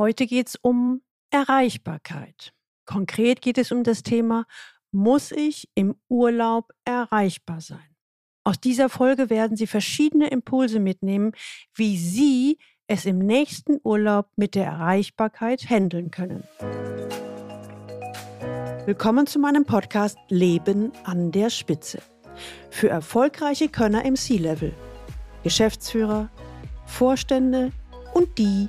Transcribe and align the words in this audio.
Heute 0.00 0.28
geht 0.28 0.46
es 0.46 0.54
um 0.54 1.02
Erreichbarkeit. 1.30 2.52
Konkret 2.86 3.42
geht 3.42 3.58
es 3.58 3.72
um 3.72 3.82
das 3.82 4.04
Thema, 4.04 4.44
muss 4.92 5.32
ich 5.32 5.68
im 5.74 5.96
Urlaub 6.08 6.70
erreichbar 6.84 7.60
sein? 7.60 7.96
Aus 8.44 8.60
dieser 8.60 8.90
Folge 8.90 9.28
werden 9.28 9.56
Sie 9.56 9.66
verschiedene 9.66 10.28
Impulse 10.28 10.78
mitnehmen, 10.78 11.32
wie 11.74 11.98
Sie 11.98 12.58
es 12.86 13.06
im 13.06 13.18
nächsten 13.18 13.80
Urlaub 13.82 14.28
mit 14.36 14.54
der 14.54 14.66
Erreichbarkeit 14.66 15.68
handeln 15.68 16.12
können. 16.12 16.44
Willkommen 18.86 19.26
zu 19.26 19.40
meinem 19.40 19.64
Podcast 19.64 20.16
Leben 20.28 20.92
an 21.02 21.32
der 21.32 21.50
Spitze. 21.50 22.00
Für 22.70 22.88
erfolgreiche 22.88 23.68
Könner 23.68 24.04
im 24.04 24.14
C-Level, 24.14 24.72
Geschäftsführer, 25.42 26.30
Vorstände 26.86 27.72
und 28.14 28.38
die, 28.38 28.68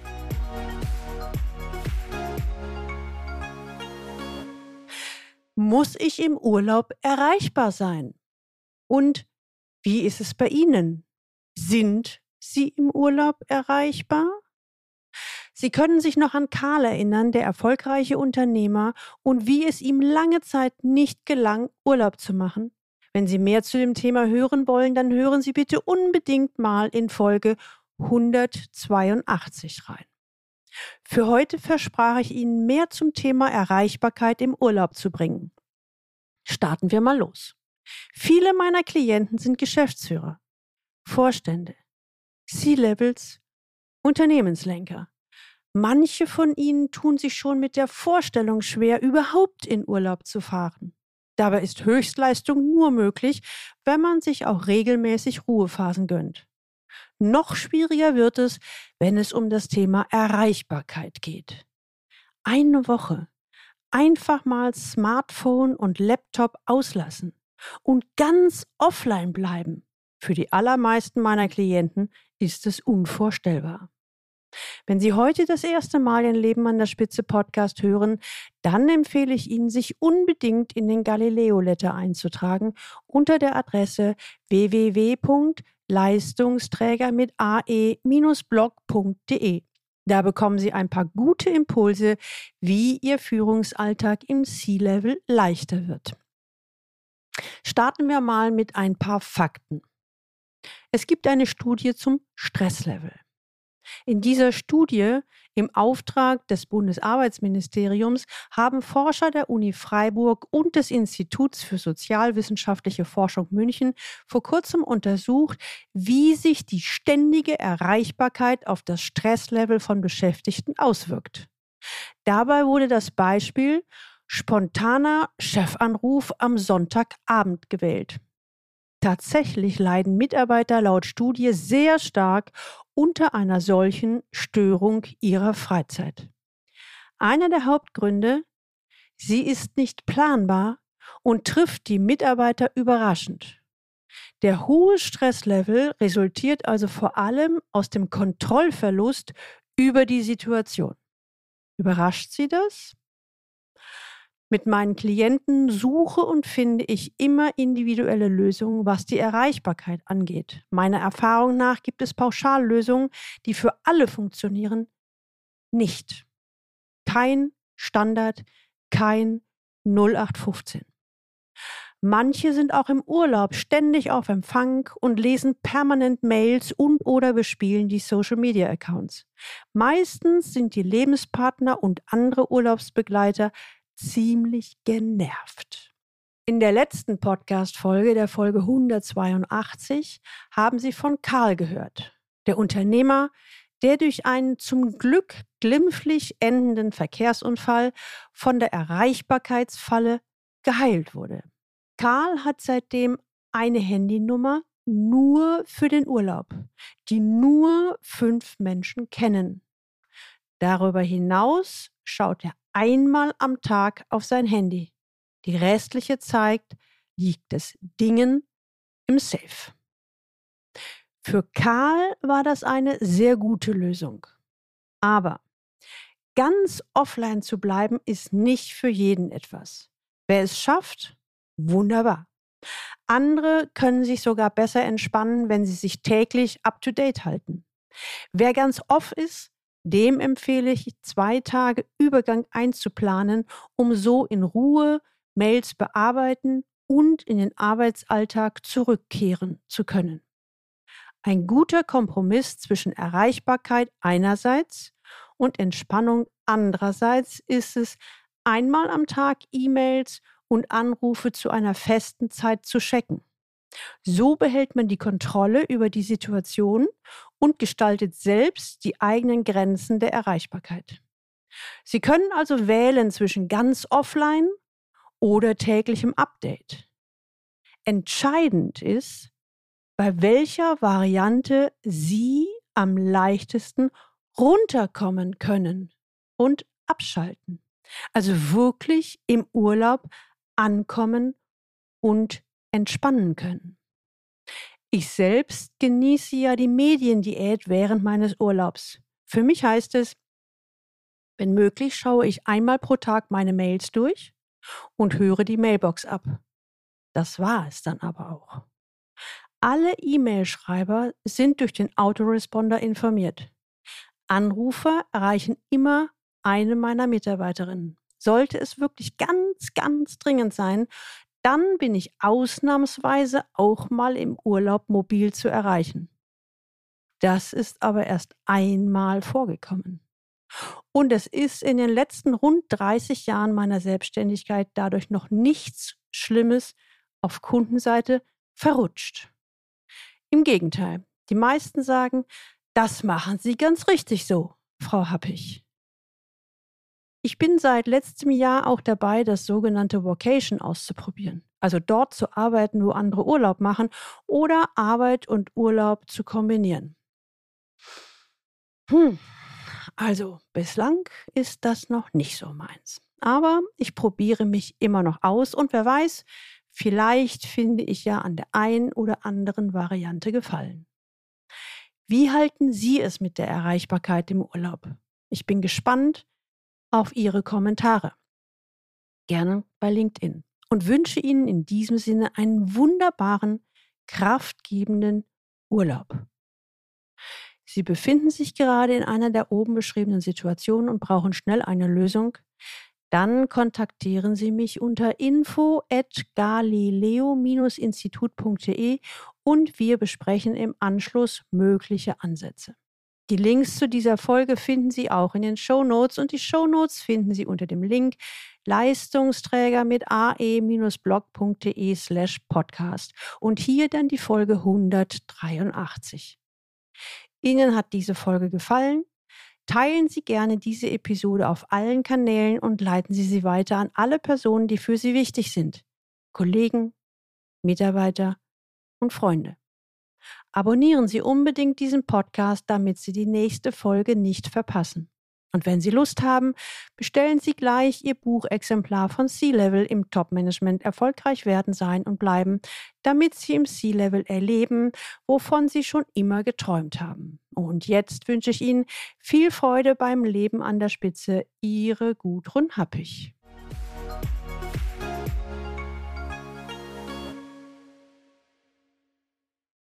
Muss 5.55 5.95
ich 5.99 6.19
im 6.19 6.37
Urlaub 6.37 6.91
erreichbar 7.01 7.71
sein? 7.71 8.13
Und 8.87 9.25
wie 9.83 10.01
ist 10.01 10.21
es 10.21 10.33
bei 10.33 10.47
Ihnen? 10.47 11.05
Sind 11.57 12.21
Sie 12.39 12.69
im 12.69 12.89
Urlaub 12.91 13.41
erreichbar? 13.47 14.27
Sie 15.53 15.69
können 15.69 16.01
sich 16.01 16.17
noch 16.17 16.33
an 16.33 16.49
Karl 16.49 16.85
erinnern, 16.85 17.31
der 17.31 17.43
erfolgreiche 17.43 18.17
Unternehmer, 18.17 18.93
und 19.21 19.47
wie 19.47 19.65
es 19.65 19.81
ihm 19.81 20.01
lange 20.01 20.41
Zeit 20.41 20.73
nicht 20.83 21.25
gelang, 21.25 21.69
Urlaub 21.85 22.19
zu 22.19 22.33
machen. 22.33 22.71
Wenn 23.13 23.27
Sie 23.27 23.37
mehr 23.37 23.61
zu 23.61 23.77
dem 23.77 23.93
Thema 23.93 24.25
hören 24.25 24.67
wollen, 24.67 24.95
dann 24.95 25.11
hören 25.11 25.41
Sie 25.41 25.51
bitte 25.51 25.81
unbedingt 25.81 26.57
mal 26.57 26.87
in 26.87 27.09
Folge 27.09 27.57
182 27.99 29.89
rein. 29.89 30.05
Für 31.03 31.27
heute 31.27 31.59
versprach 31.59 32.19
ich 32.19 32.31
Ihnen 32.31 32.65
mehr 32.65 32.89
zum 32.89 33.13
Thema 33.13 33.49
Erreichbarkeit 33.49 34.41
im 34.41 34.55
Urlaub 34.59 34.95
zu 34.95 35.11
bringen. 35.11 35.51
Starten 36.43 36.91
wir 36.91 37.01
mal 37.01 37.17
los. 37.17 37.55
Viele 38.13 38.53
meiner 38.53 38.83
Klienten 38.83 39.37
sind 39.37 39.57
Geschäftsführer, 39.57 40.39
Vorstände, 41.07 41.75
C-Levels, 42.47 43.39
Unternehmenslenker. 44.03 45.09
Manche 45.73 46.27
von 46.27 46.53
ihnen 46.55 46.91
tun 46.91 47.17
sich 47.17 47.35
schon 47.35 47.59
mit 47.59 47.75
der 47.77 47.87
Vorstellung 47.87 48.61
schwer, 48.61 49.01
überhaupt 49.01 49.65
in 49.65 49.87
Urlaub 49.87 50.25
zu 50.25 50.41
fahren. 50.41 50.93
Dabei 51.37 51.61
ist 51.61 51.85
Höchstleistung 51.85 52.71
nur 52.71 52.91
möglich, 52.91 53.41
wenn 53.85 54.01
man 54.01 54.21
sich 54.21 54.45
auch 54.45 54.67
regelmäßig 54.67 55.47
Ruhephasen 55.47 56.07
gönnt. 56.07 56.47
Noch 57.21 57.55
schwieriger 57.55 58.15
wird 58.15 58.39
es, 58.39 58.57
wenn 58.97 59.15
es 59.15 59.31
um 59.31 59.51
das 59.51 59.67
Thema 59.67 60.07
Erreichbarkeit 60.09 61.21
geht. 61.21 61.67
Eine 62.43 62.87
Woche 62.87 63.27
einfach 63.91 64.43
mal 64.43 64.73
Smartphone 64.73 65.75
und 65.75 65.99
Laptop 65.99 66.55
auslassen 66.65 67.39
und 67.83 68.05
ganz 68.15 68.65
offline 68.79 69.33
bleiben. 69.33 69.85
Für 70.19 70.33
die 70.33 70.51
allermeisten 70.51 71.21
meiner 71.21 71.47
Klienten 71.47 72.11
ist 72.39 72.65
es 72.65 72.79
unvorstellbar. 72.79 73.91
Wenn 74.87 74.99
Sie 74.99 75.13
heute 75.13 75.45
das 75.45 75.63
erste 75.63 75.99
Mal 75.99 76.23
den 76.23 76.35
Leben 76.35 76.65
an 76.65 76.79
der 76.79 76.87
Spitze 76.87 77.21
Podcast 77.21 77.83
hören, 77.83 78.19
dann 78.63 78.89
empfehle 78.89 79.33
ich 79.33 79.49
Ihnen, 79.49 79.69
sich 79.69 80.01
unbedingt 80.01 80.73
in 80.73 80.87
den 80.87 81.03
Galileo 81.03 81.61
Letter 81.61 81.93
einzutragen 81.93 82.73
unter 83.05 83.37
der 83.37 83.55
Adresse 83.55 84.15
www.leistungsträger 85.91 87.11
mit 87.11 87.33
ae-blog.de. 87.37 88.03
Da 90.05 90.21
bekommen 90.23 90.57
Sie 90.57 90.73
ein 90.73 90.89
paar 90.89 91.05
gute 91.05 91.49
Impulse, 91.51 92.17
wie 92.59 92.97
Ihr 92.97 93.19
Führungsalltag 93.19 94.27
im 94.27 94.43
C-Level 94.45 95.21
leichter 95.27 95.87
wird. 95.87 96.17
Starten 97.65 98.07
wir 98.07 98.19
mal 98.21 98.49
mit 98.51 98.75
ein 98.75 98.95
paar 98.95 99.21
Fakten. 99.21 99.81
Es 100.91 101.07
gibt 101.07 101.27
eine 101.27 101.45
Studie 101.45 101.95
zum 101.95 102.21
Stresslevel. 102.35 103.13
In 104.05 104.21
dieser 104.21 104.51
Studie 104.51 105.19
im 105.55 105.69
Auftrag 105.73 106.47
des 106.47 106.65
Bundesarbeitsministeriums 106.65 108.25
haben 108.51 108.81
Forscher 108.81 109.31
der 109.31 109.49
Uni 109.49 109.73
Freiburg 109.73 110.47
und 110.51 110.75
des 110.75 110.91
Instituts 110.91 111.63
für 111.63 111.77
sozialwissenschaftliche 111.77 113.05
Forschung 113.05 113.47
München 113.51 113.93
vor 114.27 114.43
kurzem 114.43 114.83
untersucht, 114.83 115.59
wie 115.93 116.35
sich 116.35 116.65
die 116.65 116.81
ständige 116.81 117.59
Erreichbarkeit 117.59 118.67
auf 118.67 118.81
das 118.81 119.01
Stresslevel 119.01 119.79
von 119.79 120.01
Beschäftigten 120.01 120.73
auswirkt. 120.77 121.47
Dabei 122.23 122.65
wurde 122.65 122.87
das 122.87 123.11
Beispiel 123.11 123.83
spontaner 124.27 125.29
Chefanruf 125.39 126.31
am 126.37 126.57
Sonntagabend 126.57 127.69
gewählt. 127.69 128.19
Tatsächlich 129.01 129.79
leiden 129.79 130.15
Mitarbeiter 130.15 130.79
laut 130.79 131.07
Studie 131.07 131.53
sehr 131.53 131.97
stark 131.97 132.51
unter 132.93 133.33
einer 133.33 133.59
solchen 133.59 134.21
Störung 134.31 135.07
ihrer 135.19 135.55
Freizeit. 135.55 136.29
Einer 137.17 137.49
der 137.49 137.65
Hauptgründe, 137.65 138.43
sie 139.15 139.41
ist 139.41 139.75
nicht 139.75 140.05
planbar 140.05 140.77
und 141.23 141.45
trifft 141.45 141.87
die 141.87 141.97
Mitarbeiter 141.97 142.71
überraschend. 142.75 143.59
Der 144.43 144.67
hohe 144.67 144.99
Stresslevel 144.99 145.95
resultiert 145.99 146.67
also 146.67 146.87
vor 146.87 147.17
allem 147.17 147.59
aus 147.71 147.89
dem 147.89 148.11
Kontrollverlust 148.11 149.33
über 149.77 150.05
die 150.05 150.21
Situation. 150.21 150.95
Überrascht 151.77 152.31
Sie 152.31 152.47
das? 152.47 152.95
Mit 154.51 154.67
meinen 154.67 154.97
Klienten 154.97 155.69
suche 155.69 156.21
und 156.21 156.45
finde 156.45 156.83
ich 156.83 157.13
immer 157.17 157.51
individuelle 157.55 158.27
Lösungen, 158.27 158.85
was 158.85 159.05
die 159.05 159.17
Erreichbarkeit 159.17 160.01
angeht. 160.03 160.65
Meiner 160.69 160.99
Erfahrung 160.99 161.55
nach 161.55 161.81
gibt 161.81 162.01
es 162.01 162.13
Pauschallösungen, 162.13 163.09
die 163.45 163.53
für 163.53 163.73
alle 163.85 164.07
funktionieren, 164.07 164.87
nicht. 165.71 166.27
Kein 167.05 167.53
Standard, 167.77 168.43
kein 168.89 169.41
0815. 169.85 170.81
Manche 172.03 172.51
sind 172.51 172.73
auch 172.73 172.89
im 172.89 173.03
Urlaub 173.05 173.53
ständig 173.53 174.09
auf 174.09 174.27
Empfang 174.27 174.89
und 174.99 175.19
lesen 175.19 175.55
permanent 175.61 176.23
Mails 176.23 176.71
und 176.71 176.99
oder 177.05 177.33
bespielen 177.33 177.89
die 177.89 177.99
Social 177.99 178.37
Media 178.37 178.69
Accounts. 178.69 179.27
Meistens 179.71 180.51
sind 180.51 180.73
die 180.73 180.81
Lebenspartner 180.81 181.81
und 181.81 182.01
andere 182.07 182.51
Urlaubsbegleiter 182.51 183.51
ziemlich 184.01 184.77
genervt. 184.83 185.93
In 186.45 186.59
der 186.59 186.71
letzten 186.71 187.19
Podcast-Folge, 187.19 188.15
der 188.15 188.27
Folge 188.27 188.59
182, 188.59 190.21
haben 190.51 190.79
Sie 190.79 190.91
von 190.91 191.21
Karl 191.21 191.55
gehört. 191.55 192.11
Der 192.47 192.57
Unternehmer, 192.57 193.29
der 193.83 193.97
durch 193.97 194.25
einen 194.25 194.57
zum 194.57 194.97
Glück 194.97 195.43
glimpflich 195.59 196.35
endenden 196.39 196.91
Verkehrsunfall 196.91 197.93
von 198.33 198.59
der 198.59 198.73
Erreichbarkeitsfalle 198.73 200.21
geheilt 200.63 201.13
wurde. 201.13 201.43
Karl 201.97 202.43
hat 202.43 202.59
seitdem 202.59 203.19
eine 203.51 203.79
Handynummer 203.79 204.63
nur 204.85 205.63
für 205.65 205.89
den 205.89 206.07
Urlaub, 206.07 206.47
die 207.09 207.19
nur 207.19 207.99
fünf 208.01 208.55
Menschen 208.57 209.11
kennen. 209.11 209.61
Darüber 210.61 211.01
hinaus 211.01 211.89
schaut 212.03 212.45
er 212.45 212.53
einmal 212.71 213.33
am 213.39 213.61
Tag 213.61 214.05
auf 214.09 214.23
sein 214.23 214.45
Handy. 214.45 214.93
Die 215.45 215.55
restliche 215.55 216.19
Zeit 216.19 216.63
liegt 217.15 217.51
es 217.51 217.79
Dingen 217.99 218.47
im 219.07 219.17
Safe. 219.17 219.73
Für 221.23 221.41
Karl 221.55 222.15
war 222.21 222.43
das 222.43 222.63
eine 222.63 222.97
sehr 222.99 223.37
gute 223.37 223.71
Lösung. 223.71 224.27
Aber 225.01 225.41
ganz 226.35 226.83
offline 226.93 227.41
zu 227.41 227.59
bleiben 227.59 227.99
ist 228.05 228.31
nicht 228.31 228.73
für 228.73 228.87
jeden 228.87 229.31
etwas. 229.31 229.89
Wer 230.27 230.43
es 230.43 230.59
schafft, 230.59 231.17
wunderbar. 231.57 232.27
Andere 233.07 233.67
können 233.73 234.05
sich 234.05 234.21
sogar 234.21 234.51
besser 234.51 234.83
entspannen, 234.83 235.49
wenn 235.49 235.65
sie 235.65 235.73
sich 235.73 236.03
täglich 236.03 236.59
up-to-date 236.63 237.25
halten. 237.25 237.65
Wer 238.31 238.53
ganz 238.53 238.79
off 238.87 239.11
ist, 239.13 239.51
dem 239.83 240.19
empfehle 240.19 240.71
ich, 240.71 240.93
zwei 241.01 241.39
Tage 241.39 241.85
Übergang 241.97 242.45
einzuplanen, 242.51 243.45
um 243.75 243.95
so 243.95 244.25
in 244.25 244.43
Ruhe 244.43 245.01
Mails 245.35 245.73
bearbeiten 245.73 246.63
und 246.87 247.23
in 247.23 247.37
den 247.37 247.57
Arbeitsalltag 247.57 248.65
zurückkehren 248.65 249.61
zu 249.67 249.85
können. 249.85 250.21
Ein 251.23 251.47
guter 251.47 251.83
Kompromiss 251.83 252.57
zwischen 252.57 252.93
Erreichbarkeit 252.93 253.91
einerseits 254.01 254.93
und 255.37 255.59
Entspannung 255.59 256.25
andererseits 256.45 257.41
ist 257.47 257.77
es, 257.77 257.97
einmal 258.43 258.89
am 258.89 259.05
Tag 259.05 259.39
E-Mails 259.51 260.21
und 260.47 260.71
Anrufe 260.71 261.31
zu 261.31 261.49
einer 261.49 261.75
festen 261.75 262.29
Zeit 262.29 262.65
zu 262.65 262.79
checken. 262.79 263.23
So 264.03 264.35
behält 264.35 264.75
man 264.75 264.87
die 264.87 264.97
Kontrolle 264.97 265.63
über 265.65 265.89
die 265.89 266.03
Situation 266.03 266.87
und 267.39 267.59
gestaltet 267.59 268.15
selbst 268.15 268.83
die 268.83 268.99
eigenen 268.99 269.43
Grenzen 269.43 269.99
der 269.99 270.13
Erreichbarkeit. 270.13 271.01
Sie 271.83 271.99
können 271.99 272.31
also 272.33 272.67
wählen 272.67 273.11
zwischen 273.11 273.47
ganz 273.47 273.87
offline 273.89 274.49
oder 275.19 275.55
täglichem 275.55 276.13
Update. 276.15 276.87
Entscheidend 277.83 278.81
ist, 278.81 279.29
bei 279.97 280.21
welcher 280.21 280.81
Variante 280.81 281.73
Sie 281.83 282.47
am 282.73 282.97
leichtesten 282.97 283.91
runterkommen 284.37 285.39
können 285.39 285.91
und 286.37 286.65
abschalten. 286.85 287.61
Also 288.13 288.53
wirklich 288.53 289.19
im 289.27 289.45
Urlaub 289.51 290.09
ankommen 290.55 291.35
und 291.99 292.43
entspannen 292.71 293.35
können. 293.35 293.77
Ich 294.91 295.09
selbst 295.09 295.71
genieße 295.79 296.35
ja 296.35 296.55
die 296.55 296.67
Mediendiät 296.67 297.69
während 297.69 298.03
meines 298.03 298.35
Urlaubs. 298.39 298.99
Für 299.25 299.43
mich 299.43 299.63
heißt 299.63 299.95
es, 299.95 300.17
wenn 301.37 301.53
möglich, 301.53 301.95
schaue 301.95 302.27
ich 302.27 302.45
einmal 302.45 302.77
pro 302.77 302.97
Tag 302.97 303.31
meine 303.31 303.53
Mails 303.53 303.91
durch 303.91 304.33
und 304.95 305.17
höre 305.17 305.43
die 305.43 305.57
Mailbox 305.57 306.05
ab. 306.05 306.23
Das 307.13 307.39
war 307.39 307.67
es 307.67 307.81
dann 307.81 307.99
aber 307.99 308.31
auch. 308.31 308.61
Alle 309.61 309.93
E-Mail-Schreiber 309.97 311.13
sind 311.23 311.61
durch 311.61 311.73
den 311.73 311.95
Autoresponder 311.97 312.79
informiert. 312.79 313.51
Anrufer 314.27 315.05
erreichen 315.11 315.57
immer 315.69 316.09
eine 316.43 316.75
meiner 316.75 317.07
Mitarbeiterinnen. 317.07 317.97
Sollte 318.17 318.59
es 318.59 318.79
wirklich 318.79 319.17
ganz, 319.17 319.73
ganz 319.73 320.17
dringend 320.17 320.53
sein, 320.53 320.87
dann 321.43 321.77
bin 321.77 321.95
ich 321.95 322.13
ausnahmsweise 322.19 323.43
auch 323.53 323.89
mal 323.89 324.17
im 324.17 324.37
Urlaub 324.43 324.89
mobil 324.89 325.33
zu 325.33 325.49
erreichen. 325.49 326.09
Das 327.19 327.53
ist 327.53 327.81
aber 327.81 328.07
erst 328.07 328.35
einmal 328.45 329.21
vorgekommen. 329.21 330.01
Und 330.91 331.11
es 331.13 331.27
ist 331.27 331.63
in 331.63 331.77
den 331.77 331.89
letzten 331.89 332.33
rund 332.33 332.65
30 332.69 333.25
Jahren 333.25 333.53
meiner 333.53 333.79
Selbstständigkeit 333.79 334.69
dadurch 334.73 335.09
noch 335.09 335.29
nichts 335.29 335.95
Schlimmes 336.11 336.73
auf 337.21 337.41
Kundenseite 337.41 338.21
verrutscht. 338.53 339.31
Im 340.29 340.43
Gegenteil, 340.43 341.05
die 341.29 341.35
meisten 341.35 341.83
sagen, 341.83 342.25
das 342.73 343.03
machen 343.03 343.39
Sie 343.39 343.55
ganz 343.55 343.87
richtig 343.87 344.25
so, 344.25 344.55
Frau 344.81 345.09
Happig. 345.09 345.63
Ich 347.23 347.37
bin 347.37 347.59
seit 347.59 347.87
letztem 347.87 348.31
Jahr 348.31 348.65
auch 348.65 348.81
dabei, 348.81 349.23
das 349.23 349.45
sogenannte 349.45 350.03
Vocation 350.03 350.59
auszuprobieren. 350.59 351.43
Also 351.59 351.79
dort 351.79 352.15
zu 352.15 352.35
arbeiten, 352.35 352.83
wo 352.83 352.91
andere 352.91 353.25
Urlaub 353.25 353.59
machen 353.59 353.89
oder 354.25 354.65
Arbeit 354.75 355.27
und 355.27 355.51
Urlaub 355.55 356.09
zu 356.09 356.23
kombinieren. 356.23 356.95
Hm, 358.89 359.19
also 359.95 360.39
bislang 360.53 361.07
ist 361.35 361.63
das 361.63 361.89
noch 361.89 362.11
nicht 362.13 362.37
so 362.37 362.53
meins. 362.53 362.99
Aber 363.19 363.61
ich 363.77 363.93
probiere 363.93 364.45
mich 364.45 364.75
immer 364.79 365.03
noch 365.03 365.19
aus 365.21 365.53
und 365.53 365.73
wer 365.73 365.85
weiß, 365.85 366.25
vielleicht 366.71 367.45
finde 367.45 367.83
ich 367.83 368.03
ja 368.03 368.19
an 368.19 368.35
der 368.35 368.47
einen 368.51 368.91
oder 368.93 369.23
anderen 369.23 369.75
Variante 369.75 370.31
gefallen. 370.31 370.87
Wie 372.07 372.31
halten 372.31 372.73
Sie 372.73 372.99
es 372.99 373.21
mit 373.21 373.37
der 373.37 373.47
Erreichbarkeit 373.47 374.31
im 374.31 374.41
Urlaub? 374.41 374.89
Ich 375.29 375.45
bin 375.45 375.61
gespannt 375.61 376.25
auf 376.91 377.15
Ihre 377.15 377.43
Kommentare. 377.43 378.13
Gerne 379.27 379.63
bei 379.79 379.91
LinkedIn. 379.91 380.43
Und 380.69 380.87
wünsche 380.87 381.19
Ihnen 381.19 381.47
in 381.47 381.65
diesem 381.65 381.97
Sinne 381.97 382.37
einen 382.37 382.75
wunderbaren, 382.75 383.65
kraftgebenden 384.07 385.25
Urlaub. 385.69 386.25
Sie 387.65 387.83
befinden 387.83 388.29
sich 388.29 388.55
gerade 388.55 388.95
in 388.95 389.03
einer 389.03 389.29
der 389.29 389.51
oben 389.51 389.73
beschriebenen 389.73 390.21
Situationen 390.21 390.89
und 390.89 390.99
brauchen 390.99 391.33
schnell 391.33 391.61
eine 391.61 391.87
Lösung, 391.87 392.37
dann 393.11 393.49
kontaktieren 393.49 394.35
Sie 394.37 394.51
mich 394.51 394.81
unter 394.81 395.19
info 395.19 395.83
at 395.91 396.23
galileo-institut.de 396.35 398.99
und 399.43 399.79
wir 399.79 399.97
besprechen 399.97 400.55
im 400.55 400.75
Anschluss 400.79 401.43
mögliche 401.51 402.15
Ansätze. 402.21 402.75
Die 403.31 403.37
Links 403.37 403.77
zu 403.77 403.87
dieser 403.87 404.17
Folge 404.17 404.57
finden 404.57 404.91
Sie 404.91 405.09
auch 405.09 405.35
in 405.35 405.41
den 405.41 405.55
Show 405.55 405.85
Notes 405.85 406.17
und 406.17 406.33
die 406.33 406.39
Show 406.39 406.67
Notes 406.67 406.99
finden 406.99 407.33
Sie 407.33 407.45
unter 407.45 407.65
dem 407.65 407.81
Link 407.81 408.15
Leistungsträger 408.65 409.85
mit 409.85 410.03
ae-blog.de 410.11 411.95
slash 411.95 412.39
podcast 412.49 413.13
und 413.39 413.61
hier 413.61 413.87
dann 413.87 414.09
die 414.09 414.17
Folge 414.17 414.55
183. 414.55 416.37
Ihnen 417.41 417.73
hat 417.73 417.93
diese 417.93 418.15
Folge 418.15 418.49
gefallen? 418.49 419.05
Teilen 419.65 420.09
Sie 420.09 420.23
gerne 420.23 420.57
diese 420.57 420.89
Episode 420.89 421.47
auf 421.47 421.71
allen 421.71 422.03
Kanälen 422.03 422.59
und 422.59 422.81
leiten 422.81 423.15
Sie 423.15 423.23
sie 423.23 423.45
weiter 423.45 423.77
an 423.77 423.91
alle 423.93 424.19
Personen, 424.19 424.67
die 424.67 424.77
für 424.77 424.97
Sie 424.97 425.13
wichtig 425.13 425.53
sind. 425.53 425.85
Kollegen, 426.33 426.93
Mitarbeiter 427.63 428.35
und 428.99 429.13
Freunde. 429.13 429.55
Abonnieren 430.51 431.07
Sie 431.07 431.21
unbedingt 431.21 431.79
diesen 431.79 432.05
Podcast, 432.05 432.65
damit 432.67 432.97
Sie 432.97 433.11
die 433.11 433.25
nächste 433.25 433.71
Folge 433.71 434.15
nicht 434.15 434.47
verpassen. 434.47 435.09
Und 435.53 435.65
wenn 435.65 435.81
Sie 435.81 435.89
Lust 435.89 436.21
haben, 436.21 436.53
bestellen 436.95 437.39
Sie 437.39 437.53
gleich 437.53 438.03
Ihr 438.03 438.15
Buchexemplar 438.15 439.09
von 439.09 439.27
C-Level 439.27 439.85
im 439.85 440.09
Top-Management 440.09 440.83
erfolgreich 440.83 441.45
werden 441.45 441.73
sein 441.73 442.03
und 442.03 442.19
bleiben, 442.19 442.61
damit 443.03 443.35
Sie 443.35 443.55
im 443.55 443.65
C-Level 443.65 444.23
erleben, 444.27 444.91
wovon 445.27 445.67
Sie 445.67 445.83
schon 445.83 446.03
immer 446.13 446.43
geträumt 446.43 447.01
haben. 447.01 447.39
Und 447.53 447.87
jetzt 447.87 448.29
wünsche 448.29 448.51
ich 448.51 448.61
Ihnen 448.61 448.85
viel 449.19 449.51
Freude 449.51 449.95
beim 449.95 450.23
Leben 450.23 450.61
an 450.61 450.79
der 450.79 450.89
Spitze. 450.89 451.45
Ihre 451.59 452.15
Gudrun 452.15 452.69
Happig. 452.71 453.35